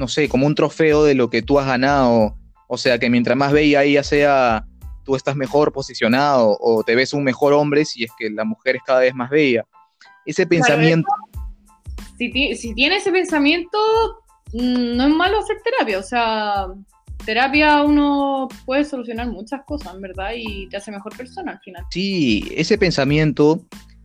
[0.00, 2.34] no sé, como un trofeo de lo que tú has ganado.
[2.66, 4.64] O sea, que mientras más bella ella sea,
[5.04, 8.76] tú estás mejor posicionado o te ves un mejor hombre si es que la mujer
[8.76, 9.66] es cada vez más bella.
[10.24, 11.06] Ese pensamiento...
[12.16, 12.30] si,
[12.74, 13.78] tiene ese pensamiento,
[14.54, 15.98] mm, no es malo hacer terapia.
[15.98, 16.68] O sea,
[17.26, 21.84] terapia uno puede solucionar muchas cosas, en verdad, y te hace mejor persona al final.
[21.90, 23.60] Sí, ese pensamiento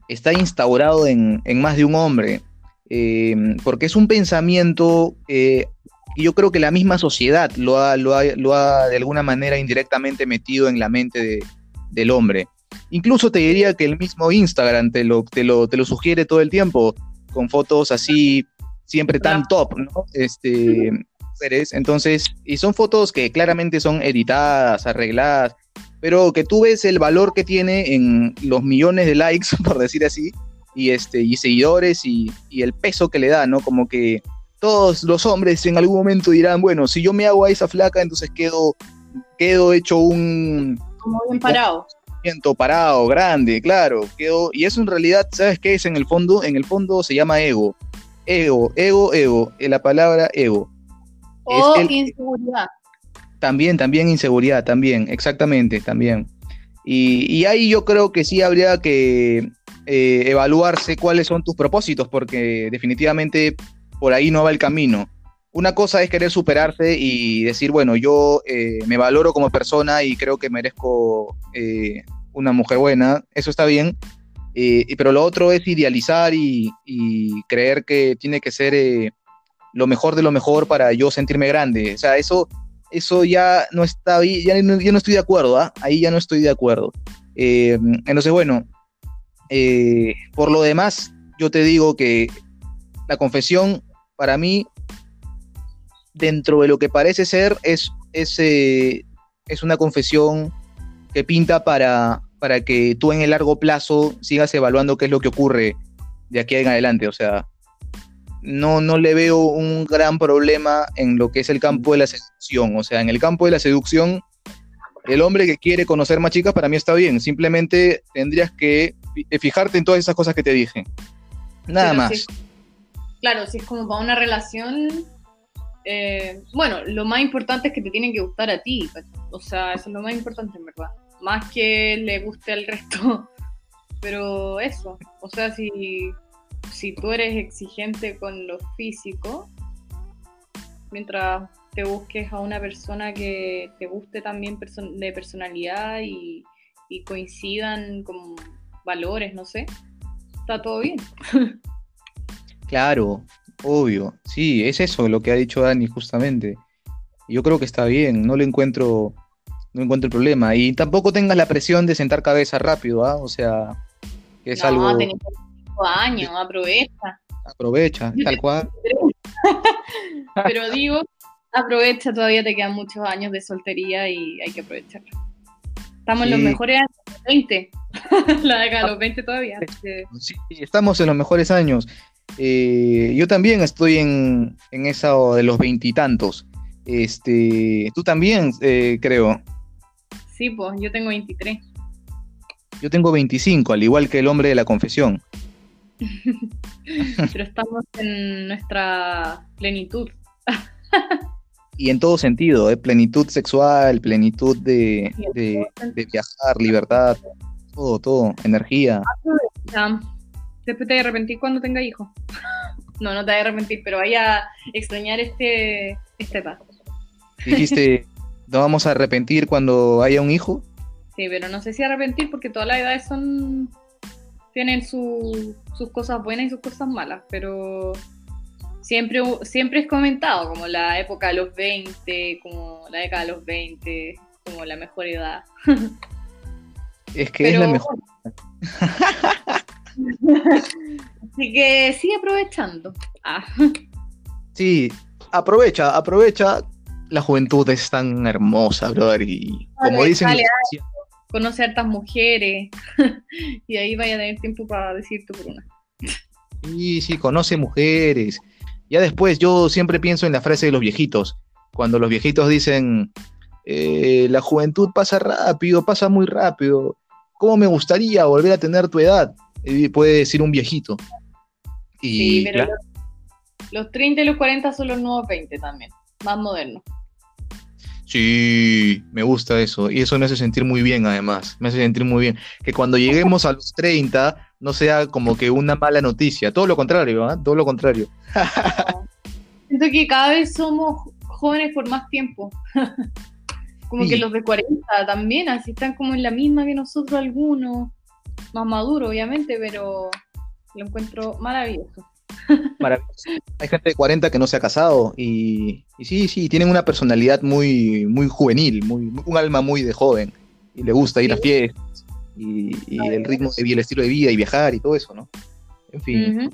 [0.10, 2.42] está instaurado en, más de un hombre,
[2.90, 5.68] eh, porque es un pensamiento eh,
[6.16, 10.26] y yo creo que la misma sociedad lo ha, lo ha, de alguna manera indirectamente
[10.26, 11.40] metido en la mente
[11.92, 12.48] del hombre.
[12.90, 16.42] Incluso te diría que el mismo Instagram te lo, te lo, te lo sugiere todo
[16.42, 16.96] el tiempo,
[17.34, 18.46] con fotos así,
[18.86, 20.06] siempre tan top, ¿no?
[20.14, 20.92] Este,
[21.72, 25.56] entonces, y son fotos que claramente son editadas, arregladas,
[26.00, 30.06] pero que tú ves el valor que tiene en los millones de likes, por decir
[30.06, 30.32] así,
[30.76, 33.60] y, este, y seguidores y, y el peso que le da, ¿no?
[33.60, 34.22] Como que
[34.60, 38.02] todos los hombres en algún momento dirán, bueno, si yo me hago a esa flaca,
[38.02, 38.76] entonces quedo,
[39.38, 40.80] quedo hecho un...
[41.00, 41.88] Como bien parado.
[42.58, 44.02] Parado, grande, claro.
[44.18, 46.44] Quedo, y eso en realidad, ¿sabes qué es en el fondo?
[46.44, 47.76] En el fondo se llama ego.
[48.26, 49.52] Ego, ego, ego.
[49.60, 50.70] La palabra ego.
[51.44, 52.66] O inseguridad.
[53.40, 56.28] También, también inseguridad, también, exactamente, también.
[56.84, 59.50] Y, ahí yo creo que sí habría que
[59.86, 63.56] eh, evaluarse cuáles son tus propósitos, porque definitivamente
[64.06, 65.10] por ahí no va el camino.
[65.52, 70.16] Una cosa es querer superarse y decir, bueno, yo eh, me valoro como persona y
[70.16, 73.98] creo que merezco eh, una mujer buena, eso está bien,
[74.54, 76.72] eh, pero lo otro es idealizar y,
[77.50, 79.12] creer que tiene que ser
[79.74, 81.96] lo mejor de lo mejor para yo sentirme grande.
[81.96, 82.48] O sea, eso,
[82.92, 85.74] eso ya no está bien, ya no, estoy de acuerdo, ¿ah?
[85.82, 86.92] ahí ya no estoy de acuerdo.
[87.36, 88.68] entonces, bueno,
[89.50, 92.28] Eh, por lo demás, yo te digo que
[93.08, 93.84] la confesión,
[94.16, 94.66] para mí,
[96.14, 99.06] dentro de lo que parece ser, es, es, eh,
[99.48, 100.54] es una confesión
[101.14, 105.20] que pinta para, para que tú en el largo plazo sigas evaluando qué es lo
[105.20, 105.76] que ocurre
[106.30, 107.08] de aquí en adelante.
[107.08, 107.48] O sea,
[108.42, 112.08] no, no le veo un gran problema en lo que es el campo de la
[112.08, 112.78] seducción.
[112.78, 114.22] O sea, en el campo de la seducción,
[115.06, 117.20] el hombre que quiere conocer más chicas para mí está bien.
[117.20, 118.96] Simplemente tendrías que
[119.40, 120.84] fijarte en todas esas cosas que te dije.
[121.68, 122.26] Nada más.
[123.26, 124.88] Claro, si es como para una relación,
[125.84, 128.88] eh, bueno, lo más importante es que te tienen que gustar a ti.
[129.32, 130.92] O sea, eso es lo más importante en verdad.
[131.22, 133.28] Más que le guste al resto.
[134.00, 136.12] Pero eso, o sea, si
[136.72, 139.50] si tú eres exigente con lo físico,
[140.92, 146.44] mientras te busques a una persona que te guste también de personalidad y,
[147.08, 148.36] coincidan con
[148.86, 149.66] valores, no sé,
[150.42, 150.98] está todo bien.
[152.68, 153.24] Claro,
[153.64, 154.14] obvio.
[154.26, 156.58] Sí, es eso lo que ha dicho Dani justamente.
[157.28, 159.14] Yo creo que está bien, no le encuentro,
[159.74, 160.56] no encuentro el problema.
[160.56, 163.16] Y tampoco tengas la presión de sentar cabeza rápido, ¿ah?
[163.16, 163.84] O sea,
[164.44, 164.88] que es algo
[165.84, 167.20] años, aprovecha.
[167.46, 168.70] Aprovecha, tal cual.
[170.44, 171.02] Pero digo,
[171.52, 175.10] aprovecha, todavía te quedan muchos años de soltería y hay que aprovecharlo.
[176.00, 177.72] Estamos en los mejores años, 20.
[178.44, 179.60] La década de los 20 todavía.
[180.20, 181.88] Sí, estamos en los mejores años.
[182.38, 186.46] Eh, yo también estoy en, en esa de los veintitantos.
[186.86, 189.42] Este, tú también, eh, creo.
[190.38, 191.58] Sí, pues yo tengo 23.
[192.82, 195.22] Yo tengo 25, al igual que el hombre de la confesión.
[197.32, 200.10] Pero estamos en nuestra plenitud.
[201.78, 202.78] y en todo sentido, ¿eh?
[202.78, 205.14] plenitud sexual, plenitud de,
[205.96, 207.18] viajar, libertad,
[207.74, 209.02] todo, todo, energía.
[210.66, 212.12] Después te a arrepentir cuando tenga hijo.
[213.02, 216.66] No, no te voy a arrepentir, pero vaya a extrañar este, este paso.
[217.46, 218.06] Dijiste,
[218.48, 220.64] ¿no vamos a arrepentir cuando haya un hijo?
[221.18, 223.70] Sí, pero no sé si arrepentir porque todas las edades son
[224.56, 225.58] tienen sus
[225.92, 227.92] cosas buenas y sus cosas malas, pero
[228.80, 233.44] siempre, siempre es comentado como la época de los 20, como la década de los
[233.44, 235.44] 20, como la mejor edad.
[237.14, 237.98] Es que es la mejor.
[241.34, 242.94] Así que sigue aprovechando.
[243.24, 243.46] Ah.
[244.54, 244.92] Sí,
[245.32, 246.62] aprovecha, aprovecha.
[247.10, 249.22] La juventud es tan hermosa, brother.
[249.22, 250.30] Y como dicen,
[251.30, 252.70] conoce a hartas mujeres
[253.68, 255.66] y ahí vaya a tener tiempo para decirte por una.
[256.64, 258.40] Sí, sí, conoce mujeres.
[258.90, 261.38] Ya después yo siempre pienso en la frase de los viejitos,
[261.74, 263.12] cuando los viejitos dicen,
[263.66, 266.98] eh, la juventud pasa rápido, pasa muy rápido,
[267.34, 269.36] ¿cómo me gustaría volver a tener tu edad?
[269.94, 270.98] Puede decir un viejito.
[272.02, 272.76] Y, sí, pero los,
[273.72, 275.92] los 30 y los 40 son los nuevos 20 también,
[276.24, 276.84] más modernos.
[278.06, 279.90] Sí, me gusta eso.
[279.90, 281.58] Y eso me hace sentir muy bien, además.
[281.60, 282.38] Me hace sentir muy bien.
[282.64, 286.54] Que cuando lleguemos a los 30 no sea como que una mala noticia.
[286.54, 287.36] Todo lo contrario, ¿eh?
[287.44, 288.08] Todo lo contrario.
[289.68, 292.52] Siento que cada vez somos jóvenes por más tiempo.
[293.90, 297.90] como que los de 40 también, así están como en la misma que nosotros algunos.
[298.54, 300.10] Más maduro, obviamente, pero
[300.76, 302.06] lo encuentro maravilloso.
[303.60, 307.42] Hay gente de 40 que no se ha casado y, sí, sí, tienen una personalidad
[307.42, 310.32] muy, muy juvenil, muy, un alma muy de joven
[310.74, 314.32] y le gusta ir a fiestas y, el ritmo de vida, el estilo de vida
[314.32, 315.30] y viajar y todo eso, ¿no?
[315.92, 316.52] En fin,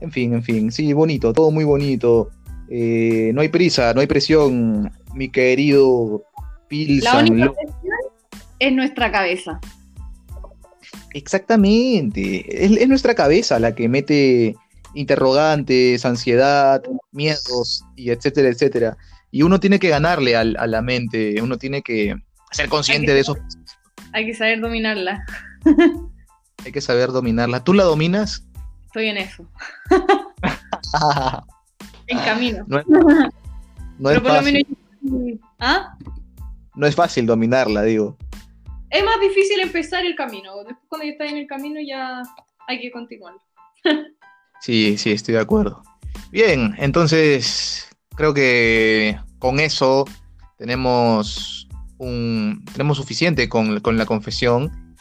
[0.00, 2.30] en fin, en fin, sí, bonito, todo muy bonito.
[2.68, 6.24] Eh, no hay prisa, no hay presión, mi querido
[6.68, 7.38] Pilsan.
[7.38, 7.54] La presión
[8.58, 9.60] es nuestra cabeza.
[11.12, 14.54] Exactamente, es, nuestra cabeza la que mete
[14.94, 18.96] interrogantes, ansiedad, miedos, y etcétera, etcétera.
[19.30, 22.16] Y uno tiene que ganarle a la mente, uno tiene que
[22.50, 23.36] ser consciente de eso.
[24.12, 25.24] Hay que saber dominarla.
[26.64, 27.62] hay que saber dominarla.
[27.62, 28.44] ¿Tú la dominas?
[28.86, 29.46] Estoy en eso.
[32.08, 32.64] en camino.
[33.98, 34.66] No es, fácil.
[35.60, 35.96] ¿Ah?
[36.74, 38.16] No es fácil dominarla, digo.
[38.90, 40.56] Es más difícil empezar el camino.
[40.64, 42.22] Después cuando ya estás en el camino ya
[42.66, 43.34] hay que continuar.
[44.60, 45.82] Sí, sí, estoy de acuerdo.
[46.30, 50.04] Bien, entonces creo que con eso
[50.58, 51.66] tenemos
[51.96, 54.94] un tenemos suficiente con, la confesión.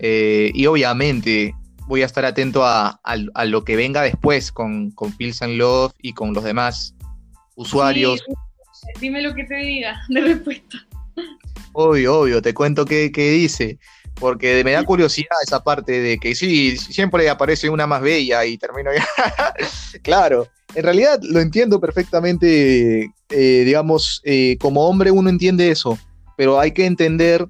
[0.00, 1.54] Eh, y obviamente
[1.86, 2.98] voy a estar atento a,
[3.46, 6.96] lo que venga después con, con Pills and Love y con los demás
[7.54, 8.20] usuarios.
[9.00, 10.78] dime lo que te diga de respuesta.
[11.72, 13.78] Obvio, obvio, te cuento qué, qué dice.
[14.14, 18.56] porque me da curiosidad esa parte de que sí, siempre aparece una más bella y
[18.58, 19.06] termino ya.
[20.02, 25.98] claro, en realidad lo entiendo perfectamente, eh, digamos, eh, como hombre uno entiende eso,
[26.36, 27.46] pero hay que entender,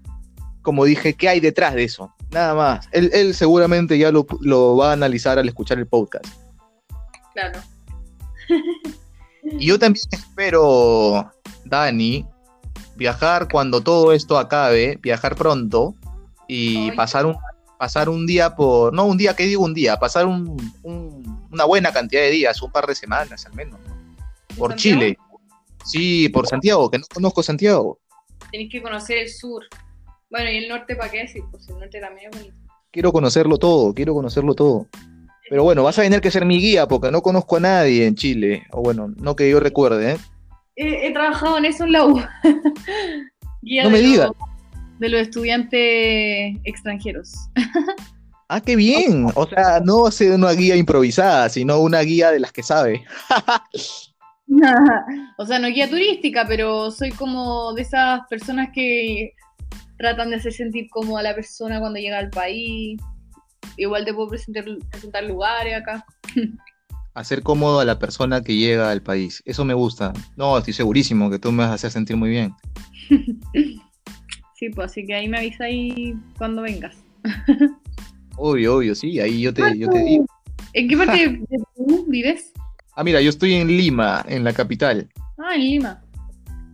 [0.63, 2.89] como dije, qué hay detrás de eso, nada más.
[2.93, 6.27] Él, seguramente ya lo, lo va a analizar al escuchar el podcast.
[7.33, 7.61] Claro.
[9.59, 11.31] y yo también espero,
[11.65, 12.27] Dani,
[12.97, 15.95] viajar cuando todo esto acabe, viajar pronto
[16.49, 17.37] y pasar un,
[17.79, 19.99] pasar un día por, no un día, ¿qué digo un día?
[19.99, 23.81] Pasar una buena cantidad de días, un par de semanas al menos,
[24.57, 25.19] por Chile.
[25.85, 27.99] Sí, por Santiago, que no conozco Santiago.
[28.51, 29.65] Tenéis que conocer el sur.
[30.31, 31.43] Bueno, y el norte, ¿para qué decir?
[31.51, 32.57] Pues el norte también es bonito.
[32.91, 34.87] Quiero conocerlo todo, quiero conocerlo todo.
[35.51, 38.15] Pero bueno, vas a tener que ser mi guía porque no conozco a nadie en
[38.15, 38.67] Chile.
[38.71, 40.19] O bueno, no que yo recuerde, ¿eh?
[40.77, 42.21] He, trabajado en eso en la U.
[43.63, 44.31] no me digas
[44.99, 47.33] de los estudiantes extranjeros.
[48.47, 49.27] Ah, qué bien.
[49.37, 53.03] O sea, no ser una guía improvisada, sino una guía de las que sabe.
[55.39, 59.33] o sea, no guía turística, pero soy como de esas personas que
[59.97, 63.01] tratan de hacer sentir cómoda a la persona cuando llega al país.
[63.79, 66.05] Igual te puedo presentar, presentar lugares acá.
[67.15, 69.43] Hacer cómodo a la persona que llega al país.
[69.47, 70.13] Eso me gusta.
[70.37, 72.55] No, estoy segurísimo que tú me vas a hacer sentir muy bien.
[74.57, 76.97] Sí, pues así que ahí me avisa ahí cuando vengas.
[78.37, 80.27] Obvio, obvio, sí, ahí yo te, yo te digo.
[80.73, 82.53] ¿En qué parte de Perú vives?
[82.97, 85.09] Ah, mira, yo estoy en Lima, en la capital.
[85.39, 86.03] Ah, en Lima.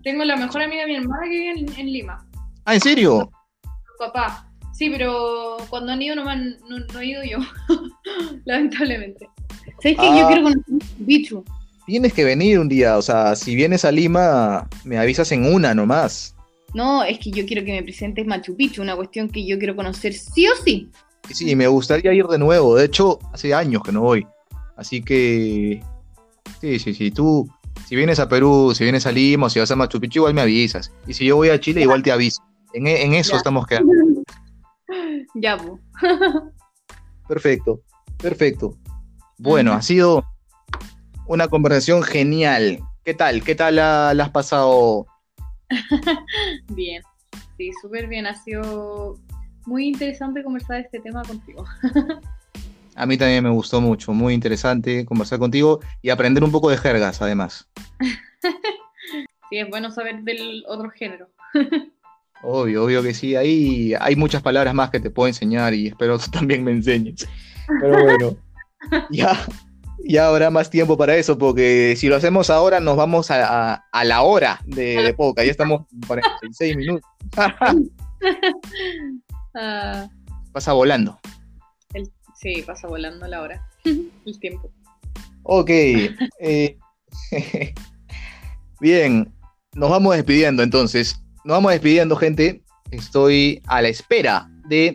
[0.02, 2.26] Tengo la mejor amiga de mi hermana que vive en, Lima.
[2.64, 3.30] Ah, ¿en serio?
[3.98, 4.46] Papá.
[4.72, 7.38] Sí, pero cuando han ido no, han, no, he ido yo,
[8.46, 9.28] lamentablemente.
[9.82, 10.26] ¿Sabes que yo ah.
[10.26, 10.64] quiero conocer
[10.98, 11.44] Bichu?
[11.86, 15.74] Tienes que venir un día, o sea, si vienes a Lima, me avisas en una
[15.74, 16.34] nomás.
[16.72, 19.74] No, es que yo quiero que me presentes Machu Picchu, una cuestión que yo quiero
[19.74, 20.88] conocer sí o sí.
[21.32, 22.76] Sí, me gustaría ir de nuevo.
[22.76, 24.26] De hecho, hace años que no voy.
[24.76, 25.82] Así que.
[26.60, 27.10] Sí, sí, sí.
[27.10, 27.48] Tú,
[27.86, 30.34] si vienes a Perú, si vienes a Lima, o si vas a Machu Picchu, igual
[30.34, 30.92] me avisas.
[31.06, 32.42] Y si yo voy a Chile, igual te aviso.
[32.72, 33.92] En, eso estamos quedando.
[35.34, 35.78] Ya, bu.
[37.28, 37.80] Perfecto,
[38.20, 38.76] perfecto.
[39.42, 40.24] Bueno, ha sido
[41.26, 42.80] una conversación genial.
[43.04, 43.42] ¿Qué tal?
[43.42, 45.06] ¿Qué tal la has pasado
[46.68, 47.02] bien,
[47.56, 48.26] sí, súper bien.
[48.26, 49.18] Ha sido
[49.66, 51.64] muy interesante conversar este tema contigo.
[52.96, 56.76] A mí también me gustó mucho, muy interesante conversar contigo y aprender un poco de
[56.76, 57.66] jergas, además.
[59.48, 61.28] sí, es bueno saber del otro género.
[62.42, 63.36] Obvio, obvio que sí.
[63.36, 67.26] Ahí hay muchas palabras más que te puedo enseñar y espero tú también me enseñes.
[67.80, 68.36] Pero bueno,
[69.10, 69.36] ya
[70.04, 74.22] ya habrá más tiempo para eso, porque si lo hacemos ahora nos vamos a, la
[74.22, 77.10] hora de, de, poca, ya estamos en 46 minutos.
[79.52, 80.08] Ah.
[80.52, 81.18] pasa volando.
[82.36, 84.70] sí, pasa volando la hora, el tiempo.
[85.42, 85.70] Ok.
[85.70, 86.78] Eh,
[88.80, 89.34] bien,
[89.74, 91.20] nos vamos despidiendo entonces.
[91.44, 92.62] Nos vamos despidiendo, gente.
[92.92, 94.94] Estoy a la espera de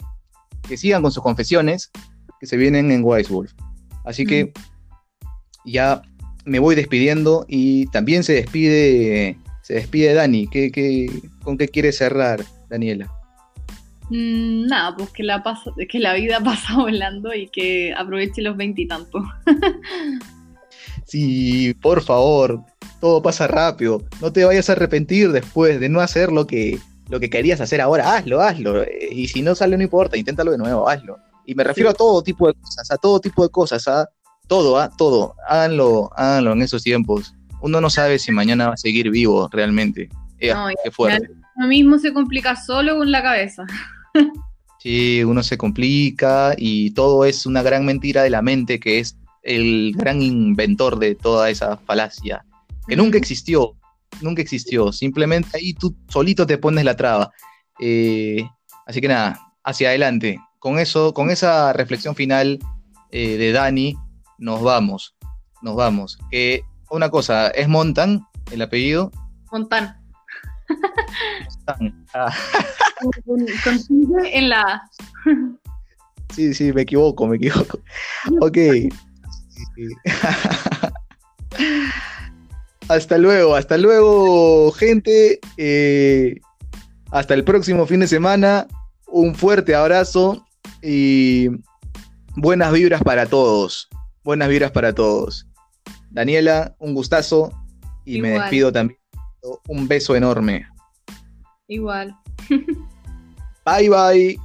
[0.65, 1.91] que sigan con sus confesiones
[2.39, 3.51] que se vienen en Wise Wolf.
[4.05, 4.51] Así que
[5.65, 6.01] ya
[6.45, 10.47] me voy despidiendo y también se despide, se despide Dani.
[10.47, 11.09] ¿Qué,
[11.43, 13.11] con qué quiere cerrar, Daniela?
[14.09, 15.43] Mm, nada, pues que la,
[15.89, 19.23] que la vida pasa volando y que aproveche los veintitantos.
[21.05, 22.61] sí, por favor,
[23.01, 24.03] todo pasa rápido.
[24.21, 26.77] No te vayas a arrepentir después de no hacer lo que,
[27.09, 28.15] lo que querías hacer ahora.
[28.15, 28.83] Hazlo, hazlo.
[29.11, 31.17] Y si no sale, no importa, inténtalo de nuevo, hazlo.
[31.45, 34.09] Y me refiero a todo tipo de cosas, a todo tipo de cosas, a
[34.47, 34.89] todo, ¿ah?
[34.97, 35.35] todo.
[35.47, 37.33] Háganlo, háganlo en esos tiempos.
[37.61, 40.09] Uno no sabe si mañana va a seguir vivo realmente.
[40.39, 41.29] qué fuerte.
[41.57, 43.65] Lo mismo se complica solo con la cabeza.
[44.79, 49.17] sí, uno se complica y todo es una gran mentira de la mente que es
[49.45, 52.43] el gran inventor de toda esa falacia,
[52.87, 53.75] que nunca existió,
[54.21, 57.31] nunca existió, simplemente ahí tú solito te pones la traba.
[57.79, 58.43] Eh,
[58.85, 60.39] así que nada, hacia adelante.
[60.65, 62.57] Con eso, con esa reflexión final
[63.11, 63.95] eh, de Dani,
[64.39, 65.15] nos vamos,
[65.61, 66.17] nos vamos.
[66.31, 69.11] Que una cosa, ¿es Montan el apellido?
[69.51, 69.95] Montan.
[71.67, 72.05] Montan.
[72.15, 72.33] Ah.
[74.31, 74.89] en la
[76.33, 77.77] Sí, sí, me equivoco, me equivoco.
[78.41, 78.57] Ok.
[82.87, 85.39] hasta luego, hasta luego, gente.
[85.57, 86.39] Eh,
[87.11, 88.65] hasta el próximo fin de semana.
[89.05, 90.43] Un fuerte abrazo
[90.85, 91.49] y
[92.35, 93.89] buenas vibras para todos.
[94.23, 95.47] Buenas vibras para todos.
[96.11, 97.51] Daniela, un gustazo
[98.05, 98.99] y me despido también.
[99.67, 100.67] Un beso enorme.
[101.67, 102.15] Igual.
[103.65, 104.37] bye bye.